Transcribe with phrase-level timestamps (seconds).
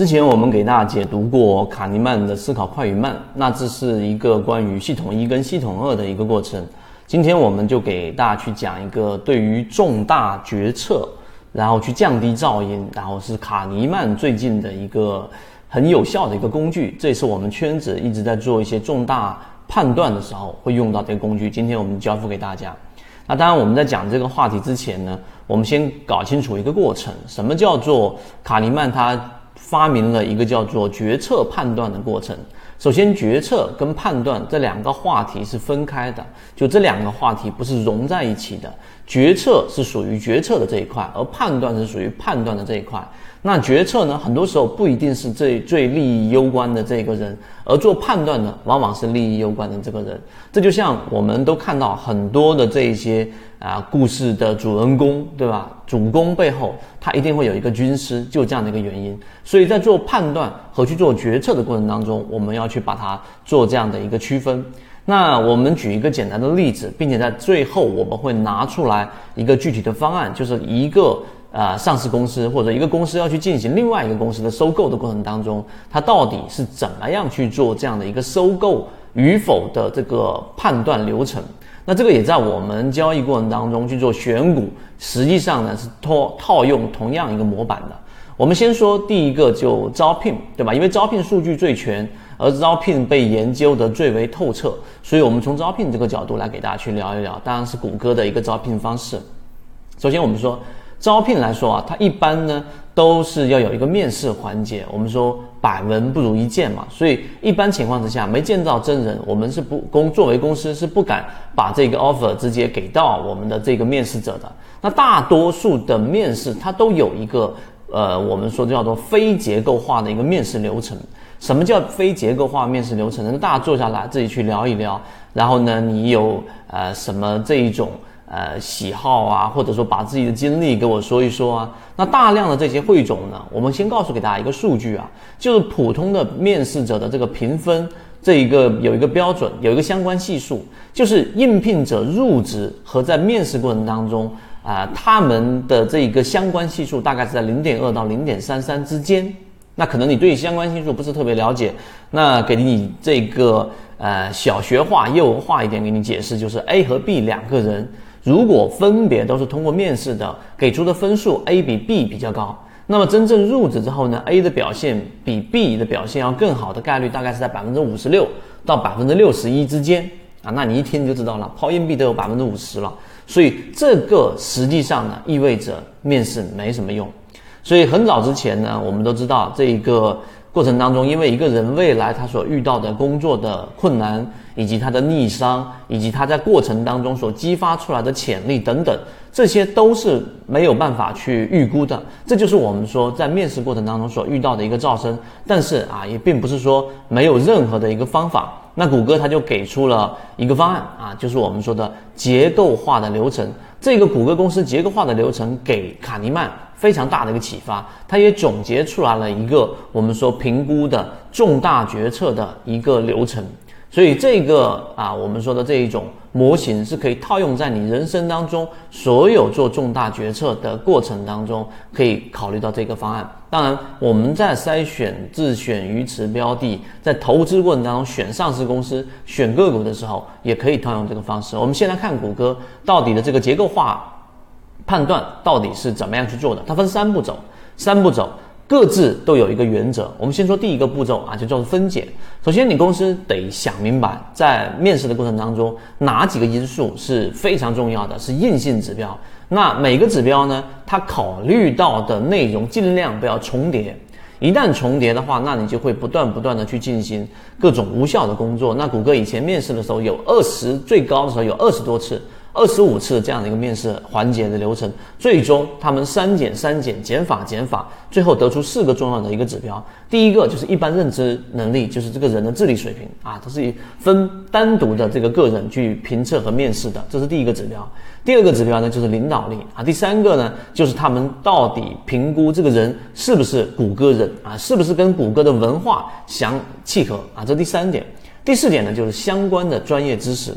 [0.00, 6.66] 之前我们给大家解读过卡尼曼的思考快与慢，那这是一个关于系统一跟系统二的一个过程。
[7.06, 11.06] 今天我们就给大家去讲一个对于重大决策，
[11.52, 15.28] 然后去降低噪音，然后是卡尼曼最近的一个
[15.68, 16.96] 很有效的一个工具。
[16.98, 19.38] 这也是我们圈子一直在做一些重大
[19.68, 21.50] 判断的时候会用到这个工具。
[21.50, 22.74] 今天我们交付给大家。
[23.26, 29.14] 那当然我们在讲这个话题之前呢，我们先搞清楚一个过程，什么叫做卡尼曼他
[29.60, 32.36] 发明了一个叫做决策判断的过程。
[32.78, 36.24] 首先，决策跟判断这两个话题是分开的，
[36.56, 38.72] 就这两个话题不是融在一起的。
[39.06, 43.06] 决策是属于决策的这一块，而判断是属于判断的这一块。
[43.42, 50.20] 那决策呢，很多时候不一定是最最利益攸关的这个人，而做判断的，往往是利益攸关的这个人。
[50.52, 53.26] 这就像我们都看到很多的这些
[53.58, 55.70] 啊故事的主人公，对吧？
[55.86, 59.18] 主公背后他一定会有一个军师，就这样的一个原因。
[59.42, 64.62] 所以在做判断和去做决策的过程当中，我们要去把它做这样的一个区分。
[65.06, 71.18] 那我们举一个简单的例子，并且在最后我们会拿出来一个具体的方案，就是一个。
[71.52, 81.42] 啊，上市公司或者一个公司要去进行另外一个公司的收购的过程当中，它到底是怎么样去做这样的一个收购与否的这个判断流程？
[81.84, 84.68] 那这个也在我们交易过程当中去做选股，
[85.00, 87.96] 实际上呢是套套用同样一个模板的。
[88.36, 90.72] 我们先说第一个就招聘，对吧？
[90.72, 99.20] 因为招聘数据最全，而招聘被研究的最为透彻，所以我们从招聘这个角度来给大家去聊一聊，当然是谷歌的一个招聘方式。
[99.98, 100.56] 首先我们说。
[101.00, 102.62] 招聘来说啊，它一般呢
[102.94, 104.84] 都是要有一个面试环节。
[104.92, 111.24] 我们说百闻不如一见嘛，所以一般情况之下没见到真人，我们是不公作为公司是不敢
[111.56, 114.52] 把这个 offer 直接给到我们的这个面试者的。
[114.82, 117.54] 那大多数的面试它都有一个
[117.90, 120.96] 呃，我们说叫做非结构化的一个面试流程。
[121.38, 123.38] 什么叫非结构化面试流程呢？
[123.38, 125.00] 大家坐下来自己去聊一聊，
[125.32, 127.88] 然后呢，你有呃什么这一种。
[128.32, 131.70] 呃，喜好啊，或者说把自己的经历给我说一说啊。
[131.96, 137.88] 那大量的这些汇总呢，我们先告诉给大家一个数据啊，就是普通的面试者的这个评分，
[138.22, 144.30] 这一个有一个标准，有一个相关系数，就是应聘者入职和在面试过程当中
[144.62, 149.34] 啊，他们的这一个相关系数大概是在零点二到零点三三之间。
[149.74, 151.74] 那可能你对相关系数不是特别了解，
[152.12, 153.68] 那给你这个
[153.98, 157.90] 呃小学化、幼儿化一点给你解释，就是 A 和 B 两个人。
[158.22, 168.26] 如果分别都是通过面试的，给出的分数 A 比 B 比较高，那么真正入职之后呢，A 的表现比 B 的表现要更好的概率大概是在百分之五十六
[168.66, 170.08] 到百分之六十一之间
[170.42, 172.92] 啊，那你一听就知道了，抛硬币都有百分之五十了，
[173.26, 177.08] 所以这个实际上呢意味着面试没什么用，
[177.62, 180.18] 所以很早之前呢，我们都知道这一个。
[180.52, 188.98] 过程当中，因为一个人未来他所遇到的工作的困难，以及他的逆商，以及他在过程当中所激发出来的潜力等等，
[189.32, 192.02] 这些都是没有办法去预估的。
[192.26, 195.16] 这就是我们说在面试过程当中所遇到的一个噪声。
[195.46, 198.52] 但是啊，也并不是说没有任何的一个方法。
[198.74, 203.48] 那谷歌他就给出了一个方案啊，就是我们说的结构化的流程。
[203.80, 206.50] 这个谷歌公司结构化的流程给卡尼曼。
[206.80, 213.44] 非常大的一个启发，他也总结出来了一个我们说评估的重大决策的一个流程，
[213.90, 223.30] 所以这个啊，我们说的这一种模型是可以套用在你人生当中所有做重大决策的过程当中，可以考虑到这个方案。
[223.50, 231.56] 当然，我们在筛选自选鱼池标的，在投资过程当中选上市公司、选个股的时候，也可以套用这个方式。
[231.56, 234.16] 我们先来看谷歌到底的这个结构化。
[234.86, 236.60] 判断到底是怎么样去做的？
[236.66, 237.38] 它分三步走，
[237.76, 238.32] 三步走
[238.66, 240.10] 各自都有一个原则。
[240.18, 242.08] 我们先说第一个步骤啊，就叫做分解。
[242.44, 249.16] 首先，你公司得想明白，在面试的过程当中，哪几个因素是非常重要的，是硬性指标。
[249.52, 253.94] 那每个指标呢，它考虑到的内容尽量不要重叠。
[254.38, 258.74] 一旦重叠的话，那你就会不断不断的去进行各种无效的工作。
[258.76, 262.22] 那谷歌以前面试的时候，有二十最高的时候有二十多次。
[262.52, 269.82] 二十五次这样的一个面试环节的流程，最终他们删减、删减、减法、减法，最后得出四个重要的一个指标。
[270.08, 277.88] 第一个就是一般认知能力，就是这个人的智力水平啊，它是以分单独的这个个人去评测和面试的，这是第一个指标。
[278.24, 288.04] 第二个指标呢就是领导力啊，第三个呢就是他们到底评估这个人是不是谷歌人啊，是不是跟谷歌的文化相契合啊，这第三点。
[288.44, 290.52] 第四点呢就是相关的专业知识。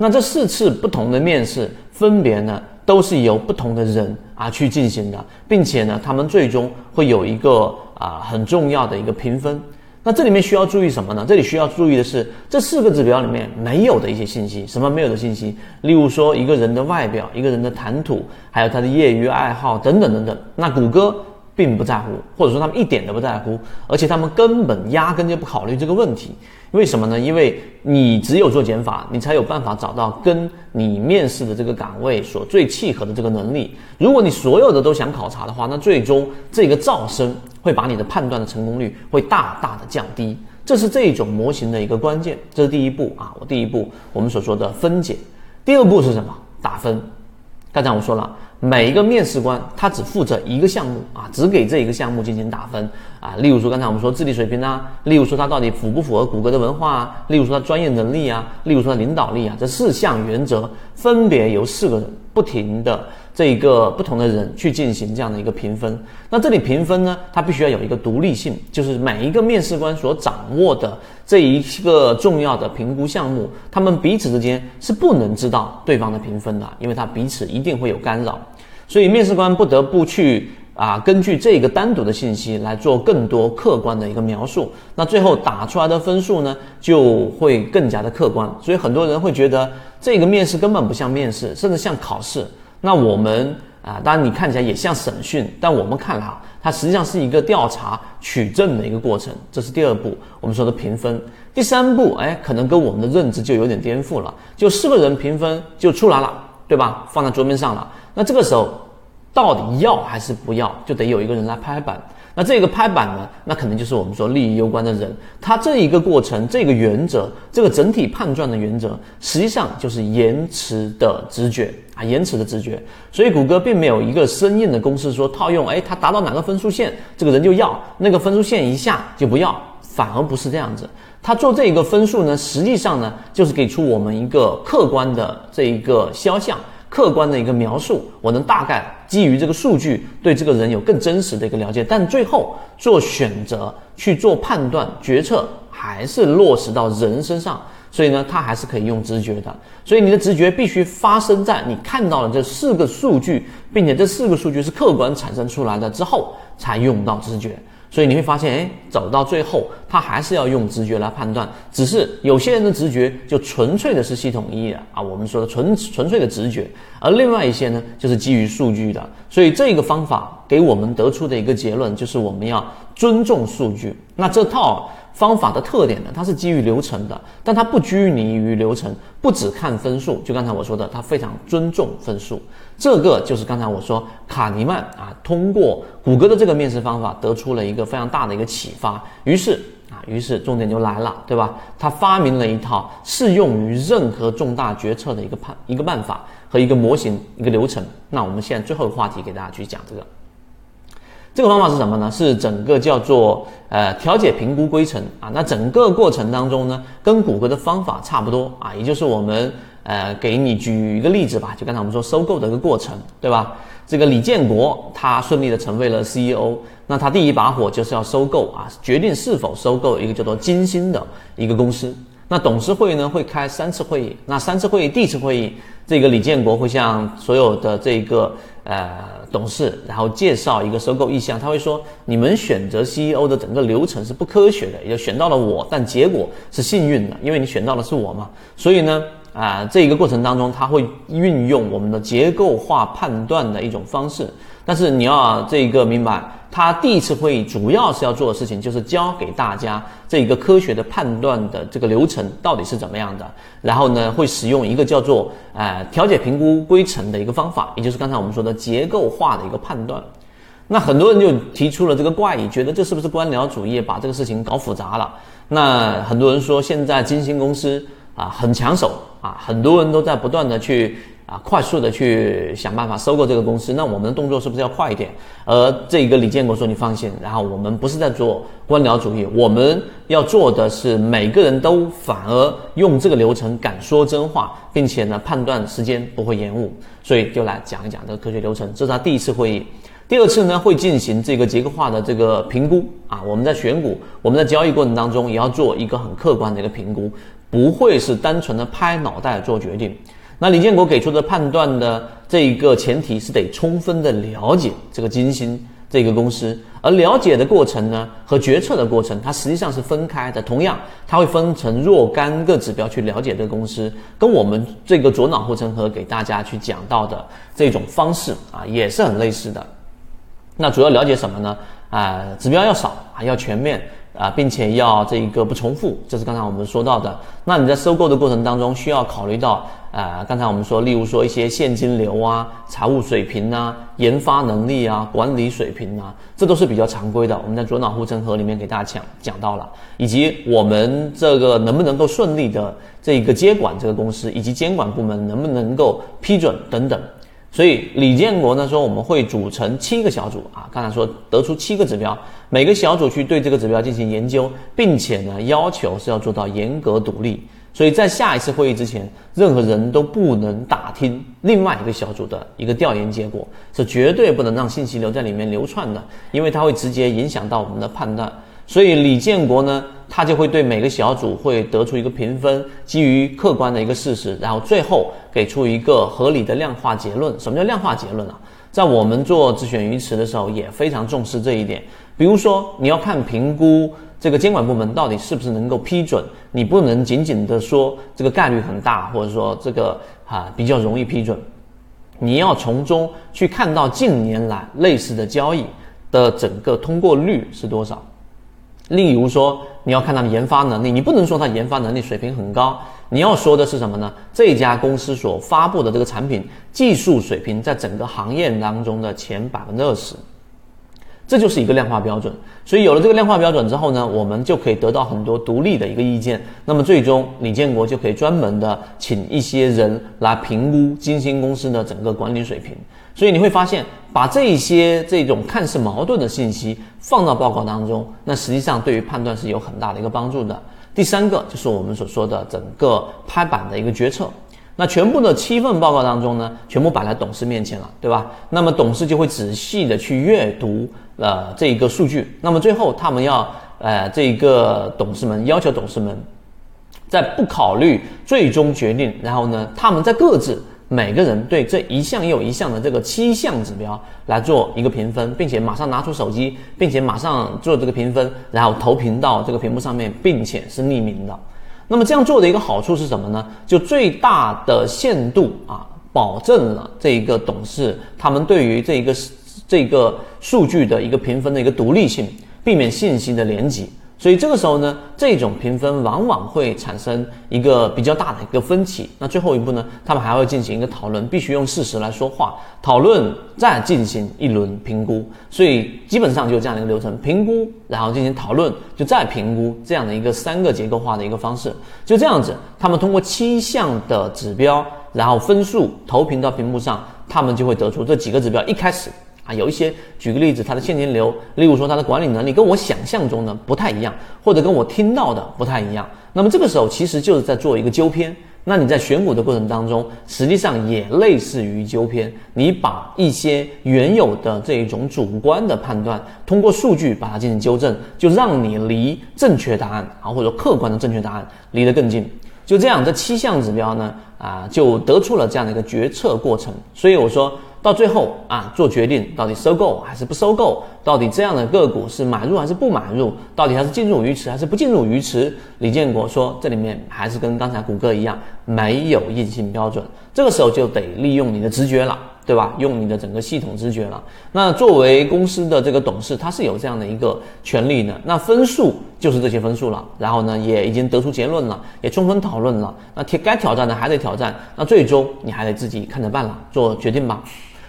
[0.00, 9.60] 那这四次不同的面试，分别呢都是由不同的人啊去进行的，并且呢，他们最终会有一个啊很重要的一个评分。
[10.04, 11.26] 那这里面需要注意什么呢？
[11.28, 15.56] 这里需要注意的是这四个指标里面没有的一些信息，什么没有的信息？
[15.80, 20.38] 例如说一个人的外表、一个人的谈吐，还有他的业余爱好等等等等。
[20.54, 21.14] 那谷歌。
[21.58, 23.58] 并不在乎，或者说他们一点都不在乎，
[23.88, 26.30] 而且他们根本压根就不考虑这个问题。
[26.70, 27.18] 为什么呢？
[27.18, 33.74] 因为你只有做减法，你才有办法找到跟你面试的这个岗位所最契合的这个能力。
[33.98, 40.38] 如果你所有的都想考察的话，那最终这个噪声会把你的判断的成功率会大大的降低。
[40.64, 42.38] 这是这种模型的一个关键。
[42.54, 45.16] 这是第一步啊，我第一步我们所说的分解。
[45.64, 46.32] 第二步是什么？
[46.62, 47.02] 打分。
[47.72, 48.36] 刚才我说了。
[48.60, 52.90] 每一个面试官他只负责一个项目啊，只给这一个项目进行打分
[53.20, 53.36] 啊。
[53.38, 63.04] 例如说刚才我们说智力水平啊，例如说他到底符不符合谷歌的文化啊，例如说他专业能力啊，例如说他领导力啊，这四项原则分别由四个人不停的。
[63.34, 65.96] 这一个不同的人去进行这样的一个评分，
[66.28, 78.36] 那这里评分呢，它必须要有一个独立性，就是每一个面试官所掌握的这一个重要的评估项目，他们彼此之间是不能知道对方的评分的，因为他彼此一定会有干扰，
[78.88, 89.68] 所以面试官不得不去啊，根据这个单独的信息来做更多客观的一个描述，那最后打出来的分数呢，就会更加的客观，所以很多人会觉得
[90.00, 92.46] 这个面试根本不像面试，甚至像考试。
[92.80, 93.52] 那我们
[93.82, 99.34] 啊，当然你看起来也像审讯，但我们看来啊，它实际上是一个调查取证的一个过程。
[99.50, 101.20] 这是第二步，我们说的评分。
[101.52, 104.32] 第三步，哎，可能跟我们的认知就有点颠覆了。
[104.56, 106.32] 就四个人评分就出来了，
[106.68, 107.04] 对吧？
[107.10, 107.84] 放在桌面上了。
[108.14, 108.68] 那这个时候，
[109.32, 112.00] 到底要还是不要，就得有一个人来拍板。
[112.34, 113.28] 那这个拍板呢？
[113.44, 115.12] 那可能就是我们说利益攸关的人。
[115.40, 122.80] 他这一个过程，这个原则，这个整体判断的原则，实际上就是延迟的直觉啊，延迟的直觉。
[123.10, 129.60] 所以谷歌并没有一个生硬的公式说套用，哎，他达到哪个分数线，这个人就要；那个分数线一下就不要。
[129.82, 130.88] 反而不是这样子。
[131.20, 136.56] 他做这一个分数呢，实际上呢，就是给出我们一个客观的这一个肖像。
[136.88, 149.54] 客观的一个描述，我能大概基于这个数据对这个人有更真实的一个了解，但最后做选择去做判断决策，还是落实到人身上，所以呢，他还是可以用直觉的。
[149.84, 157.58] 所以你的直觉必须发生在你看到了这四个数据，并且这四个数据是客观产生出来的之后，才用到直觉。
[157.90, 161.48] 所以你会发现，哎，走到最后，他还是要用直觉来判断。
[161.72, 166.62] 只是有些人的直觉就纯粹的是系统一的啊，我们说的纯纯粹的直觉；
[167.00, 169.10] 而另外一些呢，就是基于数据的。
[169.30, 172.64] 所以这个方法给我们得出的一个结论就是，我们要
[172.94, 173.96] 尊重数据。
[174.16, 174.90] 那这套。
[175.18, 180.22] 方法的特点呢，它是基于流程的，但它不拘泥于流程，不只看分数。
[180.24, 182.40] 就刚才我说的，它非常尊重分数。
[182.76, 189.02] 这个就是刚才我说卡尼曼啊，通过谷歌的这个面试方法得出了一个非常大的一个启发。
[189.24, 189.60] 于是
[189.90, 191.52] 啊，于是重点就来了，对吧？
[191.76, 197.84] 他发明了一套适用于任何重大决策的一个判一个办法和一个模型一个流程。
[198.10, 200.06] 那我们现在最后的话题给大家去讲这个。
[201.38, 202.10] 这个方法是什么呢？
[202.10, 205.30] 是整个叫做呃调解评估规程啊。
[205.32, 209.52] 那整个过程当中呢，跟谷歌的方法差不多啊，也就是我们
[209.84, 213.56] 呃给你举一个例子吧，就刚才我们说收购的一个过程，对吧？
[213.86, 216.56] 这个李建国他顺利的成为了 CEO，
[216.88, 221.00] 那他第一把火就是要收购啊，决定是否收购一个叫做金星的
[221.36, 221.94] 一个公司。
[222.28, 225.54] 那董事会呢会开三次会议，那三次会议第一次会议，
[225.86, 228.88] 这个李建国会向所有的这个呃。
[229.30, 238.30] 董事，然后介绍一个收购意向，他会说：你们选择 CEO 的整个流程是不科学的，也就选到了我，但结果是幸运的，因为你选到的是我嘛。
[238.56, 239.04] 所以呢，
[239.34, 244.26] 啊，这一个过程当中，他会运用我们的结构化判断的一种方式。
[244.64, 253.30] 但是你要这个明白，他第一次会议主要是要做的事情就是教给大家这一个科学的判断的这个流程到底是怎么样的。
[253.60, 260.02] 然后呢，会使用一个叫做呃调解评估规程的一个方法，也就是刚才我们说的结构化的一个判断。
[260.66, 265.14] 那很多人就提出了这个怪异，觉得这是不是官僚主义把这个事情搞复杂了？
[265.48, 267.82] 那很多人说现在金星公司
[268.18, 270.98] 啊很抢手啊，很多人都在不断的去。
[271.28, 275.10] 啊，快速的去想办法收购这个公司，那我们的动作是不是要快一点？
[275.44, 286.72] 而这个李建国说：“你放心，然后我们不是在做官僚主义，我们要做的是每个人都反而用这个流程敢说真话，并且呢判断时间不会延误。
[287.02, 288.66] 所以就来讲一讲这个科学流程。
[288.74, 289.66] 这是他第一次会议，
[290.08, 293.20] 第二次呢会进行这个结构化的这个评估啊。
[293.26, 297.10] 我们在选股，我们在交易过程当中也要做一个很客观的一个评估，
[297.50, 299.96] 不会是单纯的拍脑袋做决定。”
[300.38, 306.56] 那李建国给出的判断的这一个前提是得充分的了解这个金星这个公司。
[306.80, 310.40] 而了解的过程呢，和决策的过程，它实际上是分开的。
[310.40, 310.78] 同样，
[311.08, 317.26] 它会分成若干个指标去了解这个公司，跟我们这个左脑护城河给大家去讲到的
[317.56, 319.66] 这种方式啊，也是很类似的。
[320.56, 321.58] 那主要了解什么呢？
[321.90, 323.82] 啊，指标要少啊，要全面。
[324.18, 327.16] 啊，并且要这一个不重复，这是刚才我们说到的。
[327.44, 337.40] 那你在收购的过程当中，需要考虑到，呃，刚才我们说，例如说一些现金流啊、财务水平啊、研发能力啊、管理水平啊，这都是比较常规的。
[337.44, 347.00] 我们在左脑护城河里面给大家讲讲到了，以及我们这个能不能够顺利的这一个接管这个公司，以及监管部门能不能够批准等等。
[347.58, 352.16] 所以李建国呢说我们会组成七个小组啊，刚才说得出七个指标，
[352.50, 357.42] 每个小组去对这个指标进行研究，并且呢要求是要做到严格独立。
[357.74, 366.00] 所以在下一次会议之前，任何人都不能打听另外一个小组的一个调研结果，是绝对不能让信息留在里面流窜的，
[366.30, 368.32] 因为它会直接影响到我们的判断。
[368.68, 369.84] 所以李建国呢。
[370.10, 377.38] 他就会对每个小组会得出一个评分，基于客观的一个事实，然后最后给出一个合理的量化结论。
[377.38, 378.40] 什么叫量化结论啊？
[378.72, 381.82] 在我们做自选鱼池的时候也非常重视这一点。
[382.16, 391.38] 比如说，你要看评估这个监管部门到底是不是能够批准，你不能仅仅的说这个概率很大，或者说这个啊比较容易批准，
[392.18, 395.66] 你要从中去看到近年来类似的交易
[396.10, 398.02] 的整个通过率是多少。
[398.88, 402.78] 例如说，你要看它的研发能力，你不能说它研发能力水平很高，
[403.10, 404.12] 你要说的是什么呢？
[404.32, 410.14] 这家公司所发布的这个产品技术水平在整个行业当中的前百分之二十，
[411.28, 412.32] 这就是一个量化标准。
[412.64, 416.42] 所以有了这个量化标准之后呢，我们就可以得到很多独立的一个意见。
[416.64, 422.74] 那么最终，李建国就可以专门的请一些人来评估金星公司的整个管理水平。
[423.14, 430.60] 所以你会发现，把这些这种看似矛盾的信息放到报告当中，那实际上对于判断是有很大的一个帮助的。
[430.94, 434.28] 第三个就是我们所说的整个拍板的一个决策。
[434.76, 438.30] 那全部的七份报告当中呢，全部摆在董事面前了，对吧？
[438.50, 440.88] 那么董事就会仔细的去阅读
[441.18, 442.36] 呃这一个数据。
[442.40, 443.46] 那么最后他们要
[443.78, 446.18] 呃这一个董事们要求董事们，
[447.08, 450.62] 在不考虑最终决定，然后呢，他们在各自。
[450.90, 461.38] 每个人对这一项又一项的这个七项指标来做一个评分，并且马上拿出手机，并且马上做这个评分，然后投屏到这个屏幕上面，并且是匿名的。
[461.88, 463.46] 那么这样做的一个好处是什么呢？
[463.66, 469.14] 就最大的限度啊，保证了这一个董事他们对于这一个
[469.68, 472.26] 这个数据的一个评分的一个独立性，
[472.64, 473.84] 避免信息的连接。
[474.20, 479.08] 所以这个时候呢，这种评分往往会产生一个比较大的一个分歧。
[479.16, 485.24] 那最后一步呢，他们还会进行一个讨论，必须用事实来说话，讨论再进行一轮评估。
[485.48, 491.72] 所以基本上就是这样的一个流程：评估，然后进行讨论，就再评估这样的一个三个结构化的一个方式。
[492.04, 499.12] 就这样子，他们通过七项的指标，然后分数投屏到屏幕上，他们就会得出这几个指标一开始。
[499.48, 504.14] 啊，有一些，举个例子，它的现金流，例如说它的管理能力跟我想象中的不太一样，
[504.44, 506.06] 或者跟我听到的不太一样。
[506.34, 508.36] 那么这个时候其实就是在做一个纠偏。
[508.64, 512.30] 那你在选股的过程当中，实际上也类似于纠偏。
[512.52, 522.30] 你把一些原有的这一种主观的判断，通过数据把它进行纠正，就让你离正确答案啊，或者客观的正确答案离得更近。
[522.66, 526.74] 就这样，这七项指标呢，啊，就得出了这样的一个决策过程。
[526.92, 527.58] 所以我说。
[527.80, 535.56] 到最后啊，做决定到底收购还是不收购，到底这样的个股是买入还是不买入，到底它是进入鱼池还是不进入鱼池？
[535.78, 540.04] 李建国说，这里面还是跟刚才谷歌一样，没有硬性标准。
[540.34, 542.74] 这个时候就得利用你的直觉了，对吧？
[542.78, 544.22] 用你的整个系统直觉了。
[544.52, 548.14] 那作为公司的这个董事，他是有这样的一个权利的。
[548.24, 550.04] 那分数就是这些分数了。
[550.18, 552.94] 然后呢，也已经得出结论了，也充分讨论了。
[553.14, 554.54] 那该挑战的还得挑战。
[554.76, 557.42] 那最终你还得自己看着办了，做决定吧。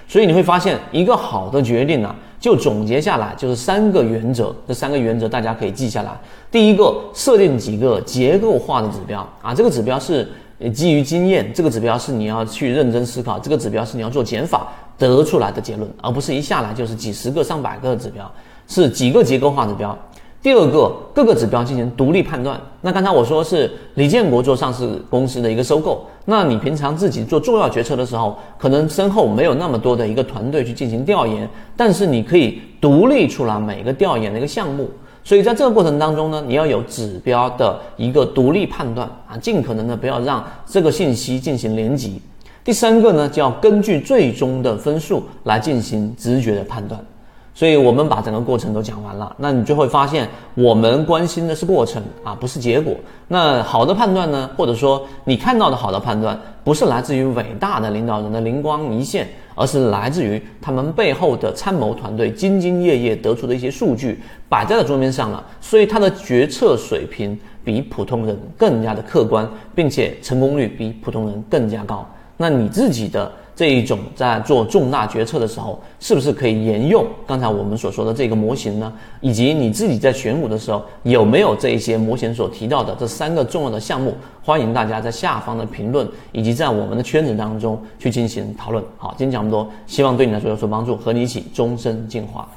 [0.10, 4.54] 所以你会发现，一个好的决定呢，就总结下来就是三个原则。
[4.68, 6.10] 这三个原则大家可以记下来。
[6.52, 10.28] 第一个，设定几个结构化的指标啊，这个指标是
[10.74, 18.30] 基于经验，这个指标是你要去认真思考，这个指标是你要做减法得出来的结论，而不是一下来就是几十个、上百个指标，
[18.68, 19.96] 是几个结构化指标。
[20.42, 22.60] 第二个，各个指标进行独立判断。
[22.80, 34.90] 那刚才我说是李建国做上市公司的一个收购，那你平常自己做重要决策的时候，可能身后没有那么多的一个团队去进行调研，但是你可以独立出来每个调研的一个项目。
[35.26, 42.12] 所以在这个过程当中呢，你要有指标的一个独立判断啊，尽可能的不要让这个信息进行连接。
[42.64, 46.98] 第三个呢，就要根据最终的分数来进行直觉的判断。
[47.60, 52.96] 所以我们把整个过程都讲完了，那你就会发现，我们关心的是过程啊，不是结果。
[53.28, 72.08] 那好的判断呢，或者说你看到的好的判断，不是来自于伟大的领导人的灵光一现，而是来自于他们背后的参谋团队兢兢业业得出的一些数据摆在了桌面上了，所以他的决策水平比普通人更加的客观，并且成功率比普通人更加高。
[72.38, 73.30] 那你自己的。
[73.60, 78.94] 这一种在做重大决策的时候，是不是可以沿用刚才我们所说的这个模型呢？
[79.20, 84.16] 以及你自己在选股的时候，有没有这一些模型所提到的这三个重要的项目？
[84.42, 88.82] 欢迎大家在下方的评论，以及在我们的圈子当中去进行讨论。
[88.96, 92.48] 好，今天讲这么多，希望对你来说有所帮助，和你一起终身进化。